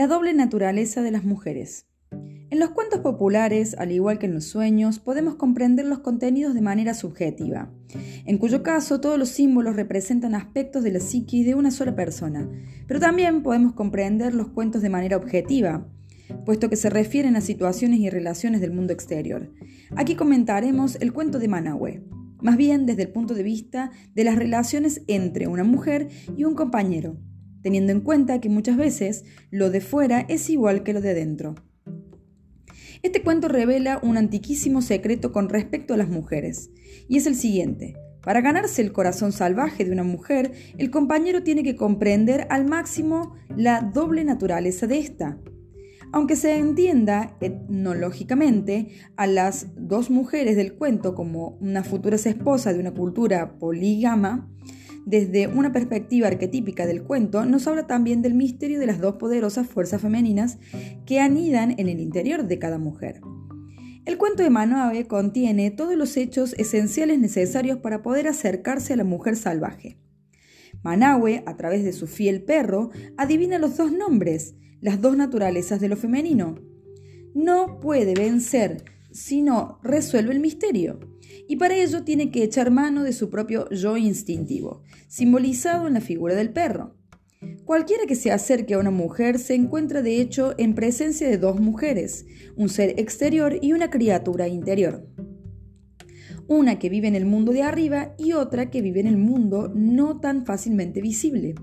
[0.00, 1.86] La doble naturaleza de las mujeres.
[2.10, 6.62] En los cuentos populares, al igual que en los sueños, podemos comprender los contenidos de
[6.62, 7.70] manera subjetiva,
[8.24, 12.48] en cuyo caso todos los símbolos representan aspectos de la psique de una sola persona,
[12.86, 15.86] pero también podemos comprender los cuentos de manera objetiva,
[16.46, 19.52] puesto que se refieren a situaciones y relaciones del mundo exterior.
[19.96, 22.02] Aquí comentaremos el cuento de Manahue,
[22.40, 26.54] más bien desde el punto de vista de las relaciones entre una mujer y un
[26.54, 27.18] compañero,
[27.62, 31.54] teniendo en cuenta que muchas veces lo de fuera es igual que lo de adentro.
[33.02, 36.70] Este cuento revela un antiquísimo secreto con respecto a las mujeres,
[37.08, 37.94] y es el siguiente.
[38.22, 43.34] Para ganarse el corazón salvaje de una mujer, el compañero tiene que comprender al máximo
[43.56, 45.38] la doble naturaleza de ésta.
[46.12, 52.80] Aunque se entienda etnológicamente a las dos mujeres del cuento como una futuras esposas de
[52.80, 54.50] una cultura polígama,
[55.06, 59.66] desde una perspectiva arquetípica del cuento, nos habla también del misterio de las dos poderosas
[59.66, 60.58] fuerzas femeninas
[61.06, 63.20] que anidan en el interior de cada mujer.
[64.06, 69.04] El cuento de Manoave contiene todos los hechos esenciales necesarios para poder acercarse a la
[69.04, 69.98] mujer salvaje.
[70.82, 75.88] Manaue, a través de su fiel perro, adivina los dos nombres, las dos naturalezas de
[75.88, 76.56] lo femenino.
[77.34, 81.00] No puede vencer si no resuelve el misterio
[81.48, 86.00] y para ello tiene que echar mano de su propio yo instintivo, simbolizado en la
[86.00, 86.94] figura del perro.
[87.64, 91.60] Cualquiera que se acerque a una mujer se encuentra de hecho en presencia de dos
[91.60, 95.06] mujeres, un ser exterior y una criatura interior.
[96.46, 99.72] Una que vive en el mundo de arriba y otra que vive en el mundo
[99.74, 101.54] no tan fácilmente visible.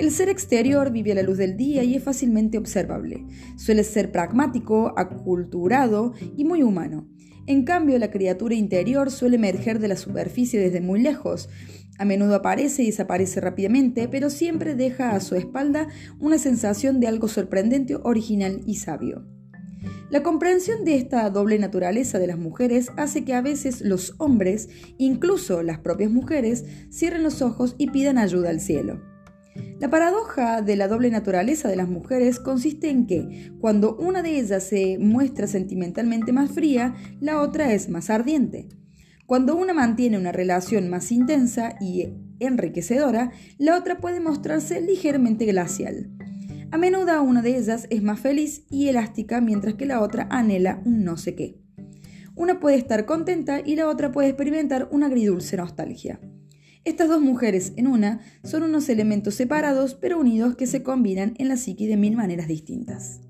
[0.00, 3.26] El ser exterior vive a la luz del día y es fácilmente observable.
[3.56, 7.06] Suele ser pragmático, aculturado y muy humano.
[7.46, 11.50] En cambio, la criatura interior suele emerger de la superficie desde muy lejos.
[11.98, 17.06] A menudo aparece y desaparece rápidamente, pero siempre deja a su espalda una sensación de
[17.06, 19.26] algo sorprendente, original y sabio.
[20.08, 24.70] La comprensión de esta doble naturaleza de las mujeres hace que a veces los hombres,
[24.96, 29.09] incluso las propias mujeres, cierren los ojos y pidan ayuda al cielo.
[29.80, 34.38] La paradoja de la doble naturaleza de las mujeres consiste en que, cuando una de
[34.38, 38.68] ellas se muestra sentimentalmente más fría, la otra es más ardiente.
[39.24, 46.10] Cuando una mantiene una relación más intensa y enriquecedora, la otra puede mostrarse ligeramente glacial.
[46.70, 50.82] A menudo una de ellas es más feliz y elástica mientras que la otra anhela
[50.84, 51.58] un no sé qué.
[52.36, 56.20] Una puede estar contenta y la otra puede experimentar una agridulce nostalgia.
[56.84, 61.48] Estas dos mujeres en una son unos elementos separados pero unidos que se combinan en
[61.48, 63.20] la psique de mil maneras distintas.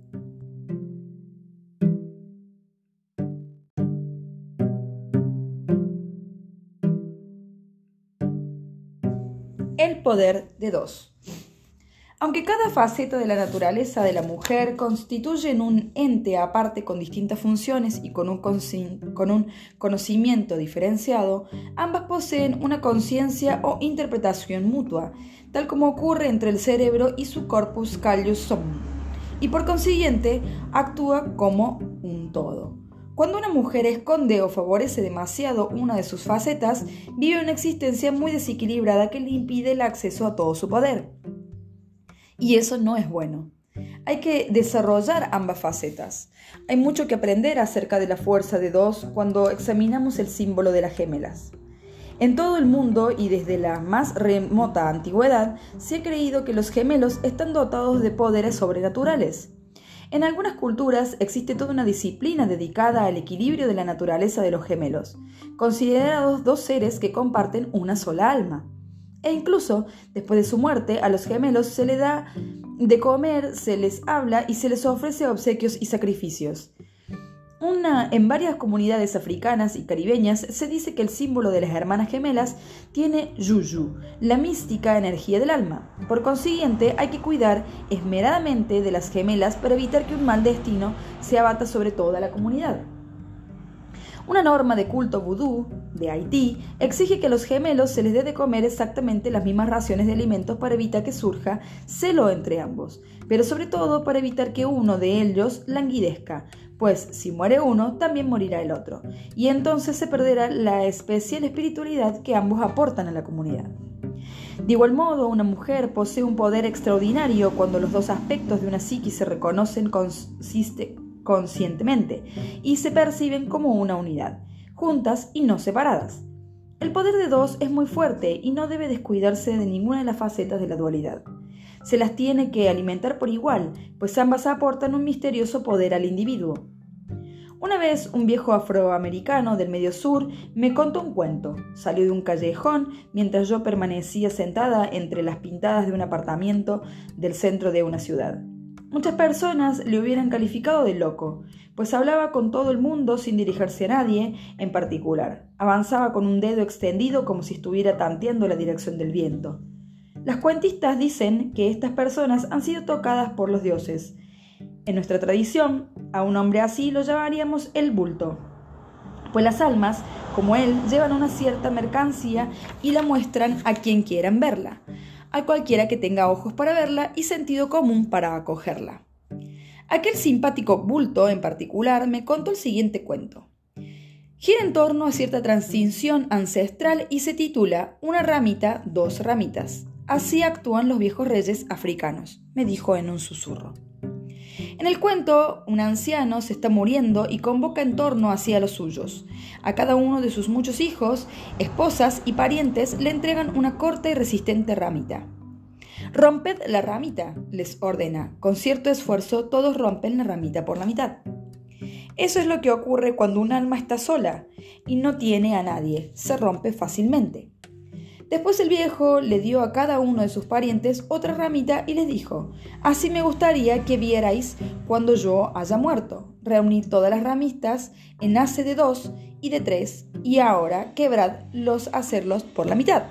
[9.79, 11.17] El poder de dos.
[12.23, 17.39] Aunque cada faceta de la naturaleza de la mujer constituye un ente aparte con distintas
[17.39, 18.43] funciones y con un,
[19.15, 19.47] con un
[19.79, 25.13] conocimiento diferenciado, ambas poseen una conciencia o interpretación mutua,
[25.51, 28.61] tal como ocurre entre el cerebro y su corpus callosum,
[29.41, 30.43] y por consiguiente
[30.73, 32.77] actúa como un todo.
[33.15, 36.85] Cuando una mujer esconde o favorece demasiado una de sus facetas,
[37.17, 41.09] vive una existencia muy desequilibrada que le impide el acceso a todo su poder.
[42.41, 43.51] Y eso no es bueno.
[44.07, 46.31] Hay que desarrollar ambas facetas.
[46.69, 50.81] Hay mucho que aprender acerca de la fuerza de dos cuando examinamos el símbolo de
[50.81, 51.53] las gemelas.
[52.19, 56.71] En todo el mundo y desde la más remota antigüedad se ha creído que los
[56.71, 59.51] gemelos están dotados de poderes sobrenaturales.
[60.11, 64.65] En algunas culturas existe toda una disciplina dedicada al equilibrio de la naturaleza de los
[64.65, 65.19] gemelos,
[65.57, 68.67] considerados dos seres que comparten una sola alma.
[69.23, 72.33] E incluso después de su muerte, a los gemelos se les da
[72.79, 76.73] de comer, se les habla y se les ofrece obsequios y sacrificios.
[77.61, 82.09] Una, en varias comunidades africanas y caribeñas se dice que el símbolo de las hermanas
[82.09, 82.57] gemelas
[82.93, 85.95] tiene yuyu, la mística energía del alma.
[86.09, 90.95] Por consiguiente, hay que cuidar esmeradamente de las gemelas para evitar que un mal destino
[91.21, 92.81] se abata sobre toda la comunidad.
[94.31, 98.23] Una norma de culto vudú de Haití exige que a los gemelos se les dé
[98.23, 103.01] de comer exactamente las mismas raciones de alimentos para evitar que surja celo entre ambos,
[103.27, 106.47] pero sobre todo para evitar que uno de ellos languidezca,
[106.79, 109.03] pues si muere uno, también morirá el otro,
[109.35, 113.65] y entonces se perderá la especial espiritualidad que ambos aportan a la comunidad.
[114.65, 118.79] De igual modo, una mujer posee un poder extraordinario cuando los dos aspectos de una
[118.79, 120.95] psique se reconocen consiste,
[121.31, 122.25] conscientemente
[122.65, 124.41] y se perciben como una unidad,
[124.75, 126.25] juntas y no separadas.
[126.81, 130.17] El poder de dos es muy fuerte y no debe descuidarse de ninguna de las
[130.17, 131.23] facetas de la dualidad.
[131.85, 136.67] se las tiene que alimentar por igual, pues ambas aportan un misterioso poder al individuo.
[137.61, 140.27] Una vez un viejo afroamericano del Medio Sur
[140.57, 141.55] me contó un cuento.
[141.75, 146.83] Salió de un callejón mientras yo permanecía sentada entre las pintadas de un apartamento
[147.17, 148.43] del centro de una ciudad.
[148.91, 151.45] Muchas personas le hubieran calificado de loco,
[151.77, 155.49] pues hablaba con todo el mundo sin dirigirse a nadie en particular.
[155.59, 159.61] Avanzaba con un dedo extendido como si estuviera tanteando la dirección del viento.
[160.25, 164.17] Las cuentistas dicen que estas personas han sido tocadas por los dioses.
[164.87, 168.39] En nuestra tradición, a un hombre así lo llamaríamos el bulto,
[169.33, 170.03] pues las almas,
[170.35, 172.51] como él, llevan una cierta mercancía
[172.83, 174.83] y la muestran a quien quieran verla,
[175.31, 179.07] a cualquiera que tenga ojos para verla y sentido común para acogerla.
[179.89, 183.49] Aquel simpático bulto en particular me contó el siguiente cuento.
[184.37, 189.87] Gira en torno a cierta transición ancestral y se titula Una ramita, dos ramitas.
[190.07, 193.75] Así actúan los viejos reyes africanos, me dijo en un susurro.
[194.81, 199.27] En el cuento, un anciano se está muriendo y convoca en torno hacia los suyos.
[199.63, 201.29] A cada uno de sus muchos hijos,
[201.59, 205.27] esposas y parientes le entregan una corta y resistente ramita.
[206.15, 208.35] Romped la ramita, les ordena.
[208.41, 211.19] Con cierto esfuerzo todos rompen la ramita por la mitad.
[212.17, 214.47] Eso es lo que ocurre cuando un alma está sola
[214.87, 216.11] y no tiene a nadie.
[216.15, 217.50] Se rompe fácilmente.
[218.31, 222.07] Después el viejo le dio a cada uno de sus parientes otra ramita y les
[222.07, 224.57] dijo, así me gustaría que vierais
[224.87, 226.29] cuando yo haya muerto.
[226.45, 227.91] Reuní todas las ramitas
[228.21, 229.11] en hace de dos
[229.41, 233.03] y de tres y ahora quebrad los hacerlos por la mitad.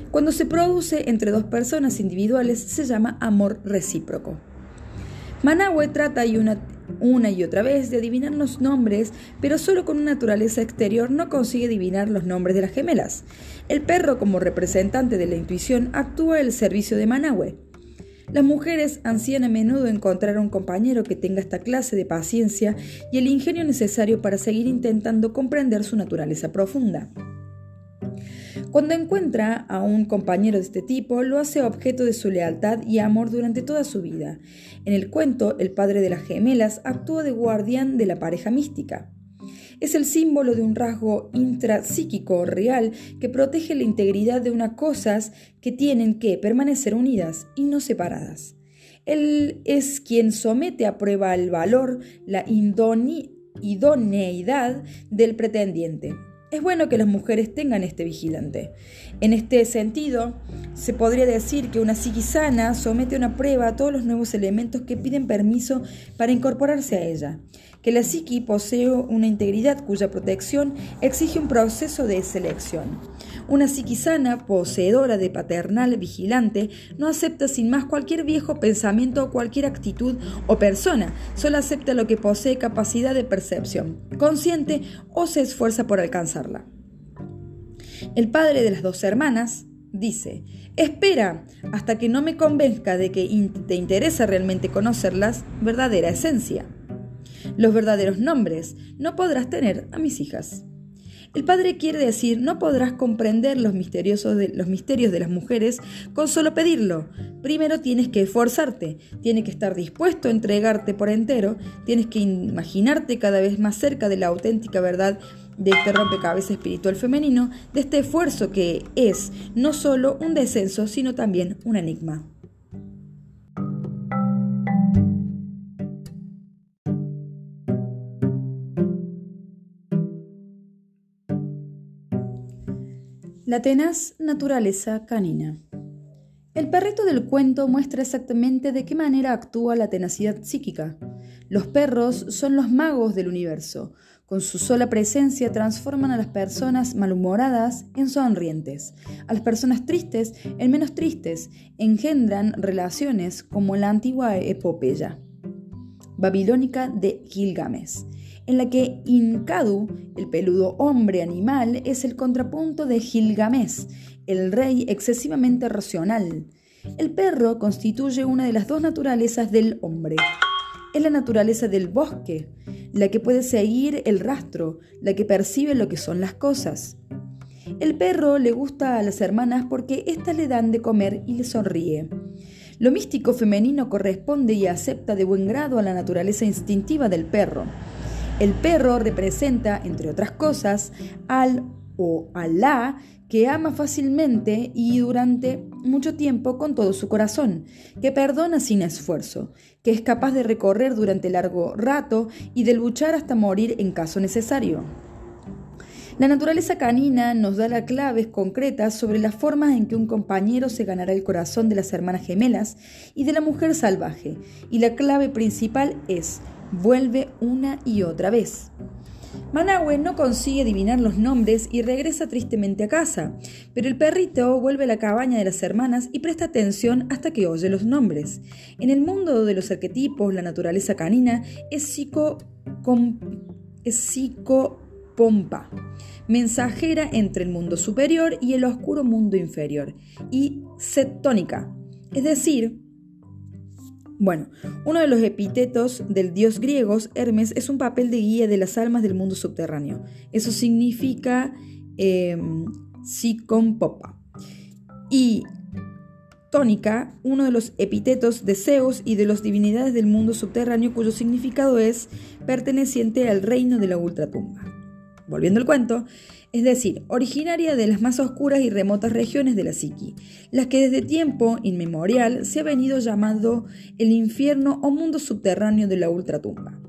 [0.10, 4.38] Cuando se produce entre dos personas individuales se llama amor recíproco.
[5.44, 6.62] Manahue trata una,
[7.02, 9.12] una y otra vez de adivinar los nombres,
[9.42, 13.26] pero solo con una naturaleza exterior no consigue adivinar los nombres de las gemelas.
[13.68, 17.71] El perro, como representante de la intuición, actúa al servicio de Manahue.
[18.34, 22.78] Las mujeres ansían a menudo encontrar un compañero que tenga esta clase de paciencia
[23.12, 27.10] y el ingenio necesario para seguir intentando comprender su naturaleza profunda.
[28.72, 33.00] Cuando encuentra a un compañero de este tipo, lo hace objeto de su lealtad y
[33.00, 34.40] amor durante toda su vida.
[34.86, 39.12] En el cuento, el padre de las gemelas actúa de guardián de la pareja mística
[39.82, 45.34] es el símbolo de un rasgo intrapsíquico real que protege la integridad de unas cosas
[45.60, 48.56] que tienen que permanecer unidas y no separadas.
[49.08, 52.46] Él es quien somete a prueba el valor, la
[53.62, 56.16] idoneidad del pretendiente.
[56.52, 58.74] Es bueno que las mujeres tengan este vigilante.
[59.20, 60.36] En este sentido,
[60.76, 64.82] se podría decir que una psiquisana somete a una prueba a todos los nuevos elementos
[64.82, 65.82] que piden permiso
[66.18, 67.40] para incorporarse a ella
[67.82, 73.00] que la psiqui posee una integridad cuya protección exige un proceso de selección.
[73.48, 79.32] Una psiqui sana, poseedora de paternal vigilante, no acepta sin más cualquier viejo pensamiento o
[79.32, 85.42] cualquier actitud o persona, solo acepta lo que posee capacidad de percepción, consciente o se
[85.42, 86.66] esfuerza por alcanzarla.
[88.16, 90.44] El padre de las dos hermanas dice,
[90.76, 96.66] espera hasta que no me convenzca de que te interesa realmente conocerlas verdadera esencia.
[97.62, 100.64] Los verdaderos nombres no podrás tener a mis hijas.
[101.36, 105.78] El padre quiere decir, no podrás comprender los, misteriosos los misterios de las mujeres
[106.16, 107.08] con solo pedirlo.
[107.44, 113.20] Primero tienes que esforzarte, tienes que estar dispuesto a entregarte por entero, tienes que imaginarte
[113.20, 115.20] cada vez más cerca de la auténtica verdad
[115.60, 121.14] de este rompecabezas espiritual femenino, de este esfuerzo que es no solo un descenso, sino
[121.14, 122.31] también un enigma.
[133.52, 135.62] La tenaz naturaleza canina.
[136.54, 140.96] El perrito del cuento muestra exactamente de qué manera actúa la tenacidad psíquica.
[141.50, 143.92] Los perros son los magos del universo.
[144.26, 148.94] Con su sola presencia transforman a las personas malhumoradas en sonrientes,
[149.28, 155.20] a las personas tristes en menos tristes, engendran relaciones como la antigua epopeya
[156.18, 158.06] babilónica de Gilgamesh
[158.48, 163.88] en la que Inkadu, el peludo hombre animal, es el contrapunto de Gilgamesh,
[164.28, 166.46] el rey excesivamente racional.
[166.98, 170.16] El perro constituye una de las dos naturalezas del hombre.
[170.94, 172.50] Es la naturaleza del bosque,
[172.92, 176.98] la que puede seguir el rastro, la que percibe lo que son las cosas.
[177.80, 181.44] El perro le gusta a las hermanas porque éstas le dan de comer y le
[181.44, 182.10] sonríe.
[182.80, 187.66] Lo místico femenino corresponde y acepta de buen grado a la naturaleza instintiva del perro.
[188.42, 190.94] El perro representa, entre otras cosas,
[191.28, 191.64] al
[191.96, 192.98] o Alá
[193.30, 197.66] que ama fácilmente y durante mucho tiempo con todo su corazón,
[198.02, 203.14] que perdona sin esfuerzo, que es capaz de recorrer durante largo rato y de luchar
[203.14, 204.86] hasta morir en caso necesario.
[206.18, 210.68] La naturaleza canina nos da las claves concretas sobre las formas en que un compañero
[210.68, 212.78] se ganará el corazón de las hermanas gemelas
[213.14, 214.36] y de la mujer salvaje,
[214.72, 218.72] y la clave principal es vuelve una y otra vez.
[219.54, 223.34] Manahue no consigue adivinar los nombres y regresa tristemente a casa,
[223.74, 227.48] pero el perrito vuelve a la cabaña de las hermanas y presta atención hasta que
[227.48, 228.42] oye los nombres.
[228.80, 232.38] En el mundo de los arquetipos, la naturaleza canina es, psico,
[233.84, 235.70] es psicopompa,
[236.28, 239.94] mensajera entre el mundo superior y el oscuro mundo inferior,
[240.30, 241.74] y cetónica,
[242.14, 242.80] es decir,
[244.22, 244.52] bueno,
[244.86, 248.78] uno de los epítetos del dios griego, Hermes, es un papel de guía de las
[248.78, 250.04] almas del mundo subterráneo.
[250.32, 251.56] Eso significa
[251.98, 252.38] eh,
[255.10, 255.44] Y
[256.52, 261.12] tónica, uno de los epítetos de Zeus y de las divinidades del mundo subterráneo cuyo
[261.12, 262.08] significado es
[262.46, 264.62] perteneciente al reino de la ultratumba.
[265.28, 266.06] Volviendo al cuento,
[266.54, 270.16] es decir, originaria de las más oscuras y remotas regiones de la psiqui,
[270.52, 273.66] las que desde tiempo inmemorial se ha venido llamando
[273.98, 276.82] el infierno o mundo subterráneo de la ultratumba.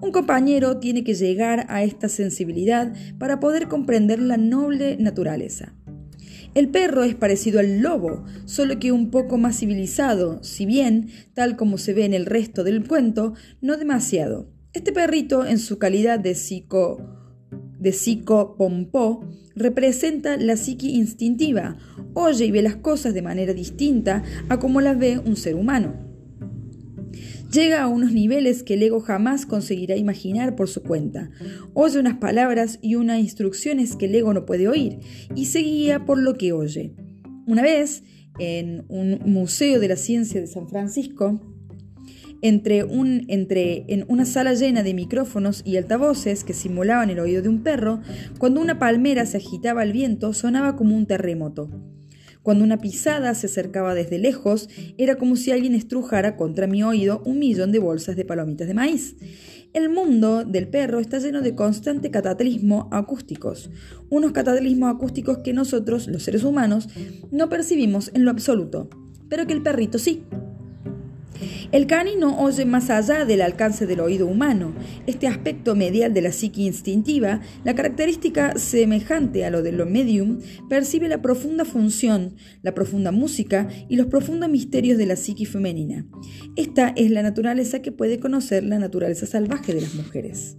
[0.00, 5.74] Un compañero tiene que llegar a esta sensibilidad para poder comprender la noble naturaleza.
[6.54, 11.56] El perro es parecido al lobo, solo que un poco más civilizado, si bien, tal
[11.56, 14.50] como se ve en el resto del cuento, no demasiado.
[14.72, 17.23] Este perrito, en su calidad de psico
[17.84, 21.76] de psico-pompó representa la psique instintiva,
[22.14, 25.94] oye y ve las cosas de manera distinta a como las ve un ser humano.
[27.52, 31.30] Llega a unos niveles que el ego jamás conseguirá imaginar por su cuenta.
[31.74, 34.98] Oye unas palabras y unas instrucciones que el ego no puede oír
[35.36, 36.94] y se guía por lo que oye.
[37.46, 38.02] Una vez,
[38.38, 41.53] en un museo de la ciencia de San Francisco,
[42.44, 47.40] entre, un, entre en una sala llena de micrófonos y altavoces que simulaban el oído
[47.40, 48.02] de un perro,
[48.36, 51.70] cuando una palmera se agitaba al viento sonaba como un terremoto.
[52.42, 57.22] Cuando una pisada se acercaba desde lejos, era como si alguien estrujara contra mi oído
[57.24, 59.16] un millón de bolsas de palomitas de maíz.
[59.72, 63.70] El mundo del perro está lleno de constante cataclismo acústicos,
[64.10, 66.90] unos cataclismos acústicos que nosotros, los seres humanos,
[67.30, 68.90] no percibimos en lo absoluto,
[69.30, 70.24] pero que el perrito sí.
[71.72, 74.72] El canino oye más allá del alcance del oído humano.
[75.06, 80.40] Este aspecto medial de la psique instintiva, la característica semejante a lo de lo medium,
[80.68, 86.06] percibe la profunda función, la profunda música y los profundos misterios de la psique femenina.
[86.56, 90.56] Esta es la naturaleza que puede conocer la naturaleza salvaje de las mujeres.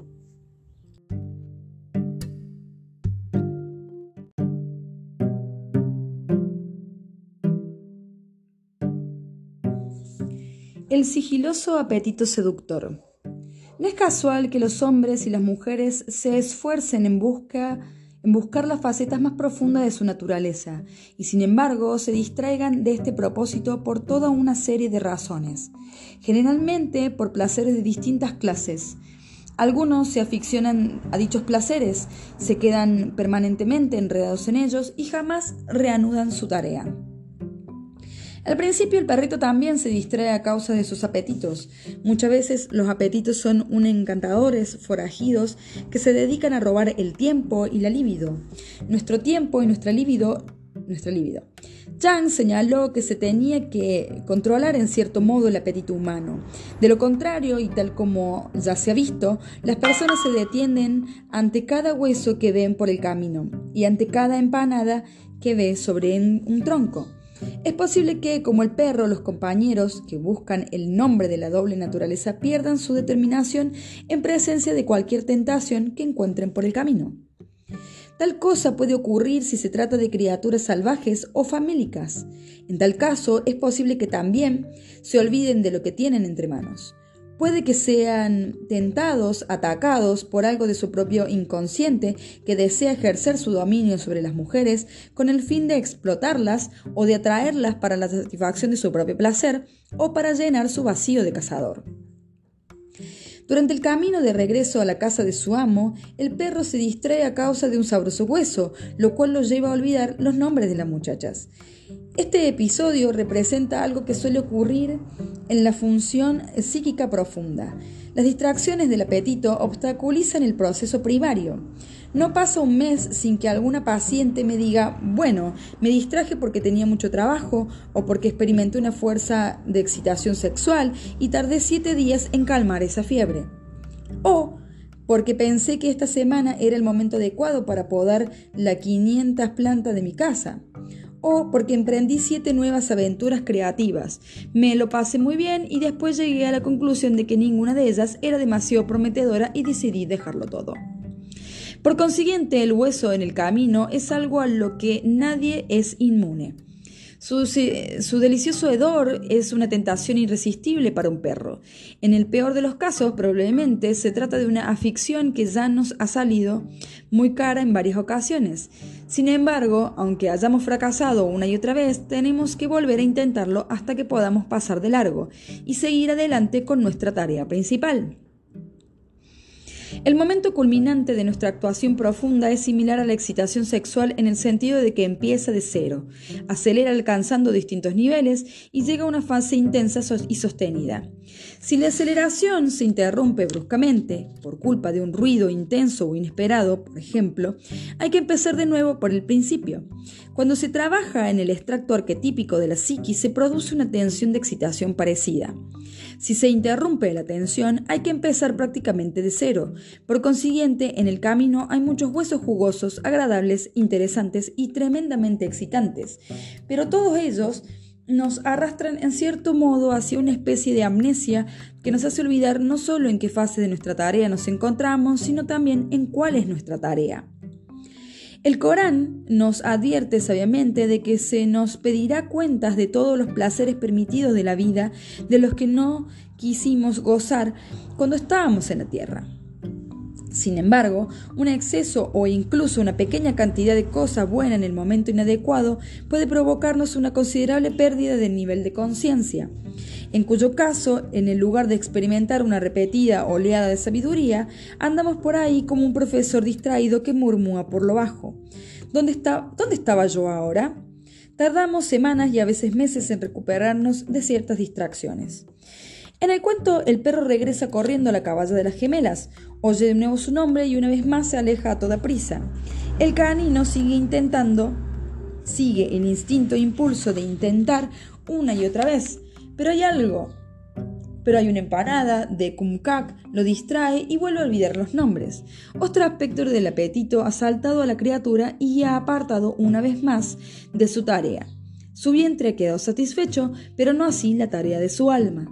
[10.88, 13.04] El sigiloso apetito seductor.
[13.80, 17.80] No es casual que los hombres y las mujeres se esfuercen en busca
[18.24, 20.84] en buscar las facetas más profundas de su naturaleza,
[21.18, 25.72] y sin embargo se distraigan de este propósito por toda una serie de razones,
[26.22, 28.98] generalmente por placeres de distintas clases.
[29.58, 36.32] Algunos se aficionan a dichos placeres, se quedan permanentemente enredados en ellos y jamás reanudan
[36.32, 36.96] su tarea.
[38.46, 41.68] Al principio el perrito también se distrae a causa de sus apetitos.
[42.04, 45.58] Muchas veces los apetitos son un encantadores forajidos
[45.90, 48.38] que se dedican a robar el tiempo y la libido.
[48.88, 50.46] Nuestro tiempo y nuestra libido,
[50.88, 51.44] nuestra libido.
[51.98, 56.44] Chang señaló que se tenía que controlar en cierto modo el apetito humano.
[56.80, 61.66] De lo contrario, y tal como ya se ha visto, las personas se detienen ante
[61.66, 65.04] cada hueso que ven por el camino y ante cada empanada
[65.42, 67.08] que ve sobre un tronco.
[67.64, 71.76] Es posible que, como el perro, los compañeros que buscan el nombre de la doble
[71.76, 73.74] naturaleza pierdan su determinación
[74.08, 77.16] en presencia de cualquier tentación que encuentren por el camino.
[78.18, 82.26] Tal cosa puede ocurrir si se trata de criaturas salvajes o famélicas.
[82.70, 84.68] En tal caso, es posible que también
[85.02, 86.96] se olviden de lo que tienen entre manos.
[87.38, 93.52] Puede que sean tentados, atacados por algo de su propio inconsciente que desea ejercer su
[93.52, 98.72] dominio sobre las mujeres con el fin de explotarlas o de atraerlas para la satisfacción
[98.72, 99.66] de su propio placer
[99.98, 101.84] o para llenar su vacío de cazador.
[103.48, 107.24] Durante el camino de regreso a la casa de su amo, el perro se distrae
[107.24, 110.76] a causa de un sabroso hueso, lo cual lo lleva a olvidar los nombres de
[110.76, 111.50] las muchachas.
[112.18, 115.00] Este episodio representa algo que suele ocurrir
[115.50, 117.76] en la función psíquica profunda.
[118.14, 121.60] Las distracciones del apetito obstaculizan el proceso primario.
[122.14, 126.86] No pasa un mes sin que alguna paciente me diga, bueno, me distraje porque tenía
[126.86, 132.46] mucho trabajo o porque experimenté una fuerza de excitación sexual y tardé siete días en
[132.46, 133.44] calmar esa fiebre.
[134.24, 134.60] O
[135.06, 140.02] porque pensé que esta semana era el momento adecuado para podar la 500 planta de
[140.02, 140.62] mi casa
[141.28, 144.22] o porque emprendí siete nuevas aventuras creativas.
[144.54, 147.90] Me lo pasé muy bien y después llegué a la conclusión de que ninguna de
[147.90, 150.74] ellas era demasiado prometedora y decidí dejarlo todo.
[151.82, 156.65] Por consiguiente, el hueso en el camino es algo a lo que nadie es inmune.
[157.26, 161.60] Su, delicioso hedor es una tentación irresistible para un perro.
[162.02, 165.96] En el peor de los casos, probablemente se trata de una afición que ya nos
[165.98, 166.68] ha salido
[167.10, 168.70] muy cara en varias ocasiones.
[169.08, 173.96] Sin embargo, aunque hayamos fracasado una y otra vez, tenemos que volver a intentarlo hasta
[173.96, 175.30] que podamos pasar de largo
[175.66, 178.18] y seguir adelante con nuestra tarea principal.
[180.04, 184.36] El momento culminante de nuestra actuación profunda es similar a la excitación sexual en el
[184.36, 186.08] sentido de que empieza de cero,
[186.48, 191.10] acelera alcanzando distintos niveles y llega a una fase intensa y sostenida.
[191.60, 197.00] Si la aceleración se interrumpe bruscamente por culpa de un ruido intenso o inesperado, por
[197.00, 197.56] ejemplo,
[197.98, 199.84] hay que empezar de nuevo por el principio.
[200.36, 204.38] Cuando se trabaja en el extracto arquetípico de la psiquis se produce una tensión de
[204.38, 205.56] excitación parecida.
[206.20, 209.74] Si se interrumpe la tensión, hay que empezar prácticamente de cero.
[210.06, 216.20] Por consiguiente, en el camino hay muchos huesos jugosos, agradables, interesantes y tremendamente excitantes.
[216.68, 217.64] Pero todos ellos
[218.06, 221.46] nos arrastran en cierto modo hacia una especie de amnesia
[221.82, 225.46] que nos hace olvidar no solo en qué fase de nuestra tarea nos encontramos, sino
[225.46, 227.26] también en cuál es nuestra tarea.
[228.46, 233.74] El Corán nos advierte sabiamente de que se nos pedirá cuentas de todos los placeres
[233.74, 234.92] permitidos de la vida,
[235.28, 237.56] de los que no quisimos gozar
[237.98, 239.28] cuando estábamos en la tierra.
[240.32, 245.10] Sin embargo, un exceso o incluso una pequeña cantidad de cosa buena en el momento
[245.10, 249.50] inadecuado puede provocarnos una considerable pérdida del nivel de conciencia
[250.16, 254.48] en cuyo caso, en el lugar de experimentar una repetida oleada de sabiduría,
[254.80, 258.34] andamos por ahí como un profesor distraído que murmura por lo bajo.
[258.94, 259.20] ¿Dónde,
[259.58, 260.74] ¿Dónde estaba yo ahora?
[261.36, 265.48] Tardamos semanas y a veces meses en recuperarnos de ciertas distracciones.
[266.22, 269.96] En el cuento, el perro regresa corriendo a la caballa de las gemelas, oye de
[269.96, 272.40] nuevo su nombre y una vez más se aleja a toda prisa.
[273.00, 274.78] El canino sigue intentando,
[275.44, 277.90] sigue el instinto e impulso de intentar
[278.30, 279.20] una y otra vez,
[279.56, 280.30] pero hay algo.
[281.24, 285.44] Pero hay una empanada de kumkak, lo distrae y vuelve a olvidar los nombres.
[285.80, 290.38] Otro aspecto del apetito ha saltado a la criatura y ha apartado una vez más
[290.74, 291.48] de su tarea.
[291.94, 295.48] Su vientre quedado satisfecho, pero no así la tarea de su alma.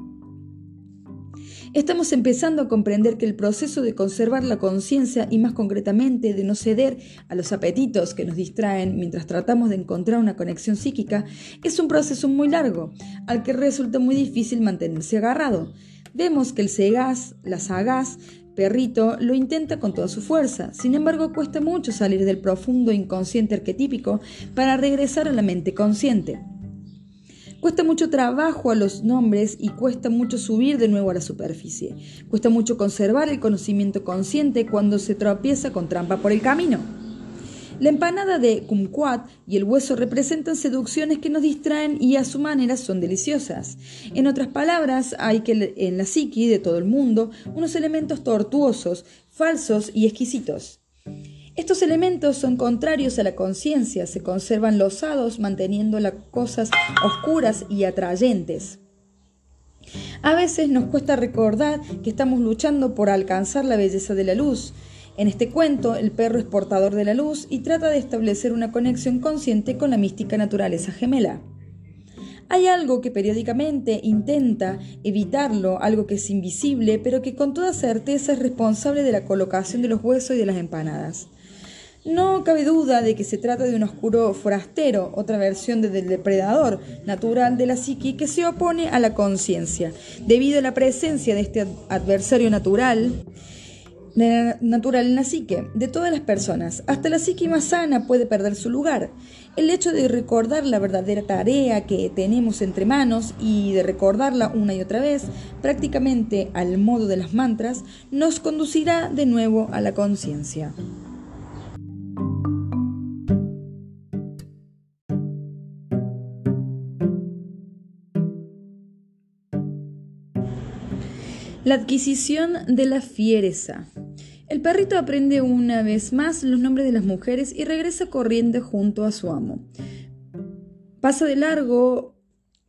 [1.74, 6.44] Estamos empezando a comprender que el proceso de conservar la conciencia y más concretamente de
[6.44, 11.26] no ceder a los apetitos que nos distraen mientras tratamos de encontrar una conexión psíquica
[11.64, 12.94] es un proceso muy largo,
[13.26, 15.74] al que resulta muy difícil mantenerse agarrado.
[16.14, 18.20] Vemos que el sagaz, la sagaz,
[18.56, 23.56] perrito lo intenta con toda su fuerza, sin embargo cuesta mucho salir del profundo inconsciente
[23.56, 24.22] arquetípico
[24.54, 26.40] para regresar a la mente consciente.
[27.64, 31.96] Cuesta mucho trabajo a los nombres y cuesta mucho subir de nuevo a la superficie.
[32.30, 36.80] Cuesta mucho conservar el conocimiento consciente cuando se tropieza con trampa por el camino.
[37.80, 42.38] La empanada de kumquat y el hueso representan seducciones que nos distraen y a su
[42.38, 43.78] manera son deliciosas.
[44.14, 49.06] En otras palabras, hay que en la psiqui de todo el mundo unos elementos tortuosos,
[49.30, 50.82] falsos y exquisitos.
[51.56, 56.72] Estos elementos son contrarios a la conciencia, se conservan losados manteniendo las cosas
[57.04, 58.80] oscuras y atrayentes.
[60.22, 64.74] A veces nos cuesta recordar que estamos luchando por alcanzar la belleza de la luz,
[65.16, 68.72] en este cuento, el perro es portador de la luz y trata de establecer una
[68.72, 71.40] conexión consciente con la mística naturaleza gemela.
[72.50, 78.34] Hay algo que periódicamente intenta evitarlo, algo que es invisible, pero que con toda certeza
[78.34, 81.28] es responsable de la colocación de los huesos y de las empanadas.
[82.06, 86.82] No cabe duda de que se trata de un oscuro forastero, otra versión del depredador
[87.06, 89.94] natural de la psique que se opone a la conciencia.
[90.28, 93.24] Debido a la presencia de este adversario natural,
[94.16, 96.84] natural en la psique de todas las personas.
[96.88, 99.10] Hasta la psique más sana puede perder su lugar.
[99.56, 104.74] El hecho de recordar la verdadera tarea que tenemos entre manos y de recordarla una
[104.74, 105.24] y otra vez,
[105.62, 110.74] prácticamente al modo de las mantras, nos conducirá de nuevo a la conciencia.
[121.66, 123.88] La adquisición de la fiereza.
[124.50, 129.06] El perrito aprende una vez más los nombres de las mujeres y regresa corriendo junto
[129.06, 129.66] a su amo.
[131.00, 132.22] Pasa de largo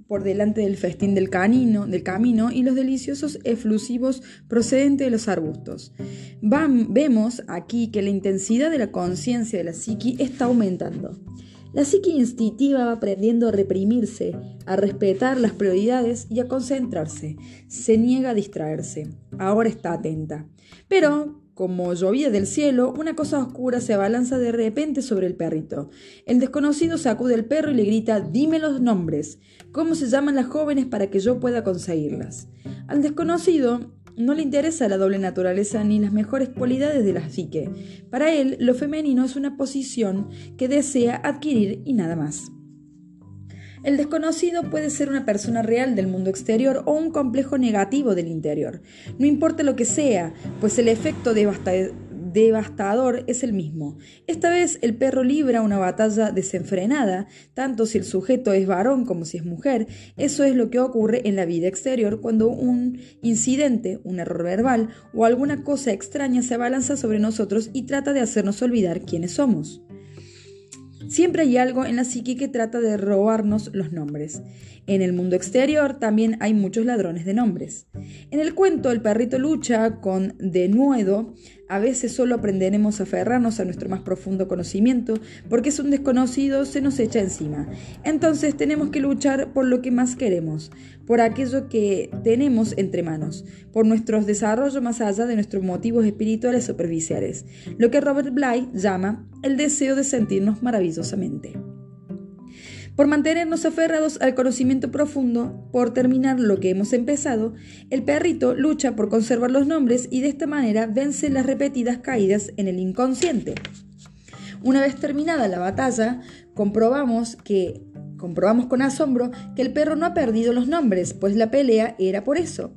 [0.07, 5.27] por delante del festín del canino, del camino y los deliciosos eflusivos procedentes de los
[5.27, 5.93] arbustos.
[6.41, 11.19] vemos aquí que la intensidad de la conciencia de la psiqui está aumentando.
[11.75, 17.37] La psiqui instintiva va aprendiendo a reprimirse, a respetar las prioridades y a concentrarse.
[17.67, 19.09] Se niega a distraerse.
[19.39, 20.47] Ahora está atenta.
[20.87, 25.91] Pero como llovía del cielo, una cosa oscura se abalanza de repente sobre el perrito.
[26.27, 29.41] El desconocido sacude al perro y le grita Dime los nombres.
[29.73, 32.47] ¿Cómo se llaman las jóvenes para que yo pueda conseguirlas?
[32.87, 37.71] Al desconocido no le interesa la doble naturaleza ni las mejores cualidades de la psique.
[38.11, 42.53] Para él, lo femenino es una posición que desea adquirir y nada más.
[43.85, 48.29] El desconocido puede ser una persona real del mundo exterior o un complejo negativo del
[48.29, 48.81] interior.
[49.19, 51.35] No importa lo que sea, pues el efecto
[52.35, 53.97] devastador es el mismo.
[54.27, 59.25] Esta vez el perro libra una batalla desenfrenada, tanto si el sujeto es varón como
[59.25, 59.87] si es mujer.
[60.17, 64.91] Eso es lo que ocurre en la vida exterior cuando un incidente, un error verbal
[65.15, 69.81] o alguna cosa extraña se abalanza sobre nosotros y trata de hacernos olvidar quiénes somos.
[71.09, 74.43] Siempre hay algo en la psique que trata de robarnos los nombres.
[74.87, 77.87] En el mundo exterior también hay muchos ladrones de nombres.
[78.31, 81.35] En el cuento el perrito lucha con denuedo
[81.69, 85.15] a veces solo aprenderemos a aferrarnos a nuestro más profundo conocimiento
[85.49, 87.69] porque es un desconocido se nos echa encima.
[88.05, 90.71] Entonces tenemos que luchar por lo que más queremos,
[91.07, 96.65] por aquello que tenemos entre manos, por nuestro desarrollo más allá de nuestros motivos espirituales
[96.65, 97.47] superficiales,
[97.79, 101.55] lo que Robert Bly llama el deseo de sentirnos maravillosamente
[102.97, 107.55] por mantenernos aferrados al conocimiento profundo, por terminar lo que hemos empezado,
[107.91, 112.53] el perrito lucha por conservar los nombres y de esta manera vence las repetidas caídas
[112.57, 113.55] en el inconsciente.
[114.63, 116.21] Una vez terminada la batalla,
[116.55, 117.83] comprobamos que
[118.17, 122.25] comprobamos con asombro que el perro no ha perdido los nombres, pues la pelea era
[122.25, 122.73] por eso.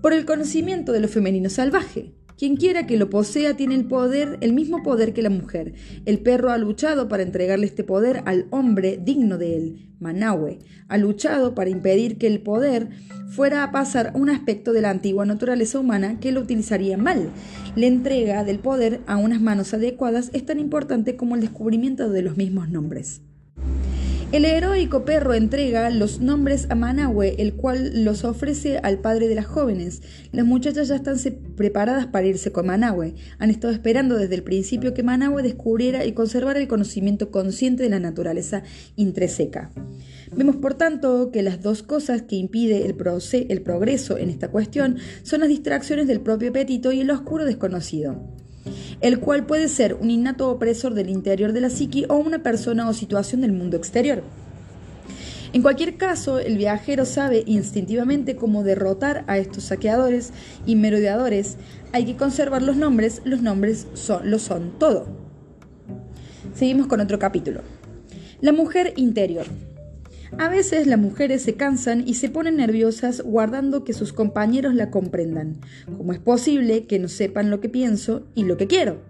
[0.00, 2.14] Por el conocimiento de lo femenino salvaje.
[2.36, 5.74] Quien quiera que lo posea tiene el poder, el mismo poder que la mujer.
[6.04, 10.58] El perro ha luchado para entregarle este poder al hombre digno de él, Manahue.
[10.88, 12.88] Ha luchado para impedir que el poder
[13.28, 17.30] fuera a pasar un aspecto de la antigua naturaleza humana que lo utilizaría mal.
[17.76, 22.22] La entrega del poder a unas manos adecuadas es tan importante como el descubrimiento de
[22.22, 23.22] los mismos nombres.
[24.34, 29.36] El heroico perro entrega los nombres a Manahue, el cual los ofrece al padre de
[29.36, 30.02] las jóvenes.
[30.32, 31.14] Las muchachas ya están
[31.54, 33.14] preparadas para irse con Manahue.
[33.38, 37.90] Han estado esperando desde el principio que Manahue descubriera y conservara el conocimiento consciente de
[37.90, 38.64] la naturaleza
[38.96, 39.70] intrínseca.
[40.36, 42.96] Vemos, por tanto, que las dos cosas que impide el,
[43.48, 48.34] el progreso en esta cuestión son las distracciones del propio apetito y el oscuro desconocido
[49.00, 52.88] el cual puede ser un innato opresor del interior de la psiqui o una persona
[52.88, 54.22] o situación del mundo exterior.
[55.52, 60.32] En cualquier caso, el viajero sabe instintivamente cómo derrotar a estos saqueadores
[60.66, 61.58] y merodeadores.
[61.92, 65.06] Hay que conservar los nombres, los nombres son, lo son todo.
[66.54, 67.60] Seguimos con otro capítulo.
[68.40, 69.46] La mujer interior.
[70.38, 74.90] A veces las mujeres se cansan y se ponen nerviosas guardando que sus compañeros la
[74.90, 75.58] comprendan.
[75.96, 79.02] ¿Cómo es posible que no sepan lo que pienso y lo que quiero?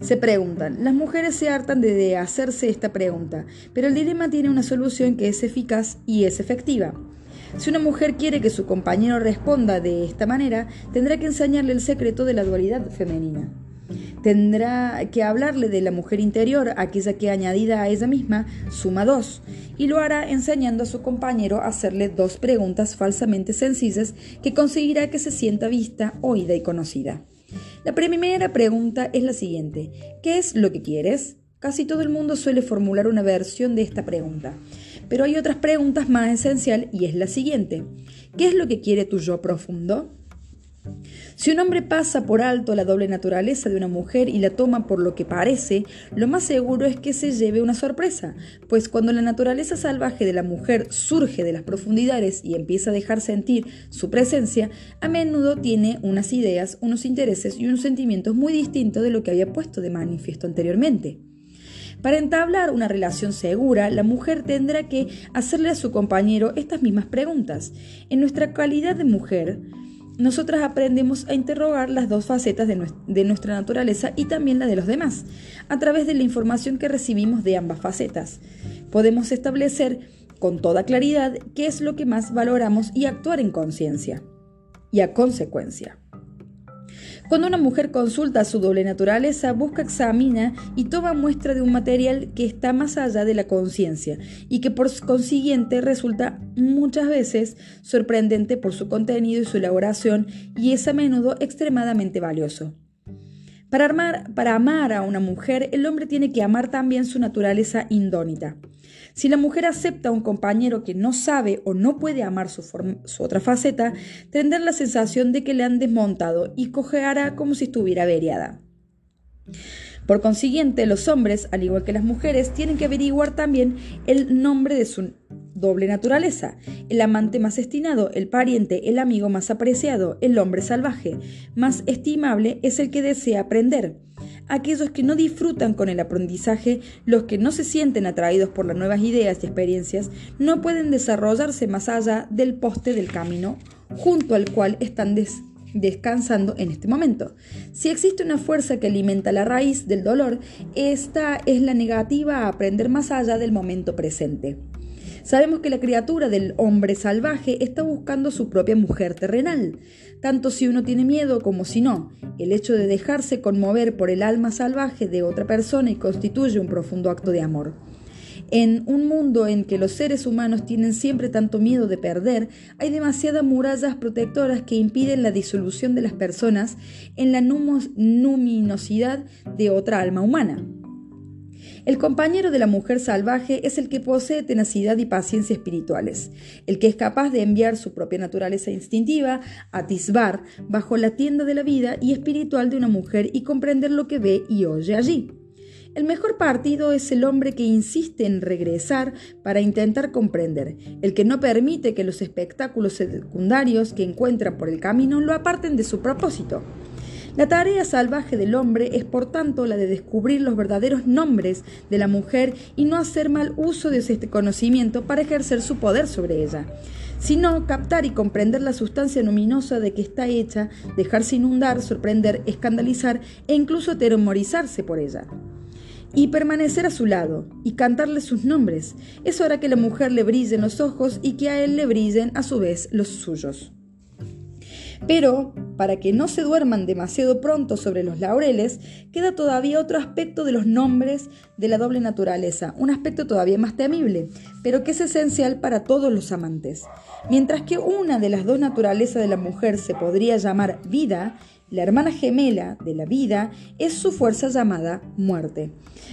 [0.00, 0.84] Se preguntan.
[0.84, 5.28] Las mujeres se hartan de hacerse esta pregunta, pero el dilema tiene una solución que
[5.28, 6.94] es eficaz y es efectiva.
[7.56, 11.80] Si una mujer quiere que su compañero responda de esta manera, tendrá que enseñarle el
[11.80, 13.48] secreto de la dualidad femenina.
[14.22, 19.42] Tendrá que hablarle de la mujer interior, aquella que añadida a ella misma suma dos,
[19.76, 25.10] y lo hará enseñando a su compañero a hacerle dos preguntas falsamente sencillas que conseguirá
[25.10, 27.22] que se sienta vista, oída y conocida.
[27.84, 29.90] La primera pregunta es la siguiente.
[30.22, 31.36] ¿Qué es lo que quieres?
[31.58, 34.54] Casi todo el mundo suele formular una versión de esta pregunta,
[35.08, 37.84] pero hay otras preguntas más esencial y es la siguiente.
[38.36, 40.17] ¿Qué es lo que quiere tu yo profundo?
[41.36, 44.86] Si un hombre pasa por alto la doble naturaleza de una mujer y la toma
[44.86, 48.34] por lo que parece, lo más seguro es que se lleve una sorpresa,
[48.68, 52.92] pues cuando la naturaleza salvaje de la mujer surge de las profundidades y empieza a
[52.94, 54.70] dejar sentir su presencia,
[55.00, 59.30] a menudo tiene unas ideas, unos intereses y unos sentimientos muy distintos de lo que
[59.30, 61.20] había puesto de manifiesto anteriormente.
[62.02, 67.06] Para entablar una relación segura, la mujer tendrá que hacerle a su compañero estas mismas
[67.06, 67.72] preguntas.
[68.08, 69.60] En nuestra calidad de mujer,
[70.18, 74.86] nosotras aprendemos a interrogar las dos facetas de, nuestra naturaleza y también la de los
[74.86, 75.24] demás,
[75.68, 78.40] a través de la información que recibimos de ambas facetas.
[78.90, 80.00] Podemos establecer
[80.40, 84.22] con toda claridad qué es lo que más valoramos y actuar en conciencia
[84.90, 85.98] y a consecuencia.
[87.28, 92.32] Cuando una mujer consulta su doble naturaleza, busca, examina y toma muestra de un material
[92.34, 98.56] que está más allá de la conciencia y que por consiguiente resulta muchas veces sorprendente
[98.56, 102.74] por su contenido y su elaboración y es a menudo extremadamente valioso.
[103.68, 108.56] Para, para amar a una mujer, el hombre tiene que amar también su naturaleza indónita.
[109.14, 112.62] Si la mujer acepta a un compañero que no sabe o no puede amar su,
[113.18, 113.92] otra faceta,
[114.30, 118.60] tendrá la sensación de que le han desmontado y cojeará como si estuviera averiada.
[120.06, 124.74] Por consiguiente, los hombres, al igual que las mujeres, tienen que averiguar también el nombre
[124.74, 125.12] de su
[125.54, 126.56] doble naturaleza,
[126.88, 131.18] el amante más estimado, el pariente, el amigo más apreciado, el hombre salvaje,
[131.54, 133.96] más estimable es el que desea aprender
[134.48, 138.76] aquellos que no disfrutan con el aprendizaje, los que no se sienten atraídos por las
[138.76, 143.58] nuevas ideas y experiencias, no pueden desarrollarse más allá del poste del camino
[143.96, 145.16] junto al cual están
[145.74, 147.34] descansando en este momento.
[147.72, 150.40] Si existe una fuerza que alimenta la raíz del dolor,
[150.74, 154.56] esta es la negativa a aprender más allá del momento presente.
[155.28, 159.78] Sabemos que la criatura del hombre salvaje está buscando su propia mujer terrenal,
[160.20, 162.12] tanto si uno tiene miedo como si no.
[162.38, 166.68] El hecho de dejarse conmover por el alma salvaje de otra persona y constituye un
[166.68, 167.74] profundo acto de amor.
[168.50, 172.88] En un mundo en que los seres humanos tienen siempre tanto miedo de perder, hay
[172.90, 176.78] demasiadas murallas protectoras que impiden la disolución de las personas
[177.16, 179.24] en la luminosidad
[179.56, 180.64] de otra alma humana.
[181.88, 186.30] El compañero de la mujer salvaje es el que posee tenacidad y paciencia espirituales,
[186.66, 189.40] el que es capaz de enviar su propia naturaleza instintiva,
[189.72, 194.06] atisbar bajo la tienda de la vida y espiritual de una mujer y comprender lo
[194.06, 195.32] que ve y oye allí.
[195.94, 201.24] El mejor partido es el hombre que insiste en regresar para intentar comprender, el que
[201.24, 206.00] no permite que los espectáculos secundarios que encuentra por el camino lo aparten de su
[206.00, 206.62] propósito.
[207.36, 211.98] La tarea salvaje del hombre es por tanto la de descubrir los verdaderos nombres de
[211.98, 216.42] la mujer y no hacer mal uso de este conocimiento para ejercer su poder sobre
[216.42, 216.66] ella,
[217.20, 223.20] sino captar y comprender la sustancia luminosa de que está hecha, dejarse inundar, sorprender, escandalizar
[223.46, 225.26] e incluso atemorizarse por ella
[226.14, 228.94] y permanecer a su lado y cantarle sus nombres.
[229.24, 232.32] Es hora que la mujer le brillen los ojos y que a él le brillen
[232.34, 233.72] a su vez los suyos.
[235.06, 238.80] Pero, para que no se duerman demasiado pronto sobre los laureles,
[239.12, 243.76] queda todavía otro aspecto de los nombres de la doble naturaleza, un aspecto todavía más
[243.76, 244.28] temible,
[244.62, 246.82] pero que es esencial para todos los amantes.
[247.30, 251.38] Mientras que una de las dos naturalezas de la mujer se podría llamar vida,
[251.70, 255.70] la hermana gemela de la vida es su fuerza llamada muerte.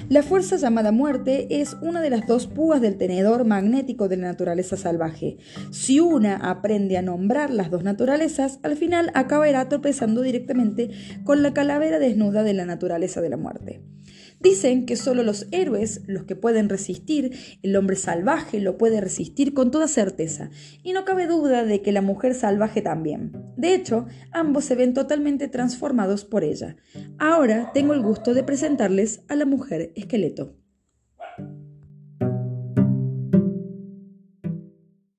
[0.10, 4.28] La fuerza llamada muerte es una de las dos púas del tenedor magnético de la
[4.28, 5.38] naturaleza salvaje.
[5.72, 10.90] Si una aprende a nombrar las dos naturalezas, al final acabará tropezando directamente
[11.24, 13.82] con la calavera desnuda de la naturaleza de la muerte.
[14.40, 17.32] Dicen que solo los héroes, los que pueden resistir,
[17.64, 20.50] el hombre salvaje lo puede resistir con toda certeza,
[20.84, 23.32] y no cabe duda de que la mujer salvaje también.
[23.58, 26.76] De hecho, ambos se ven totalmente transformados por ella.
[27.18, 30.65] Ahora tengo el gusto de presentarles a la mujer esqueleto.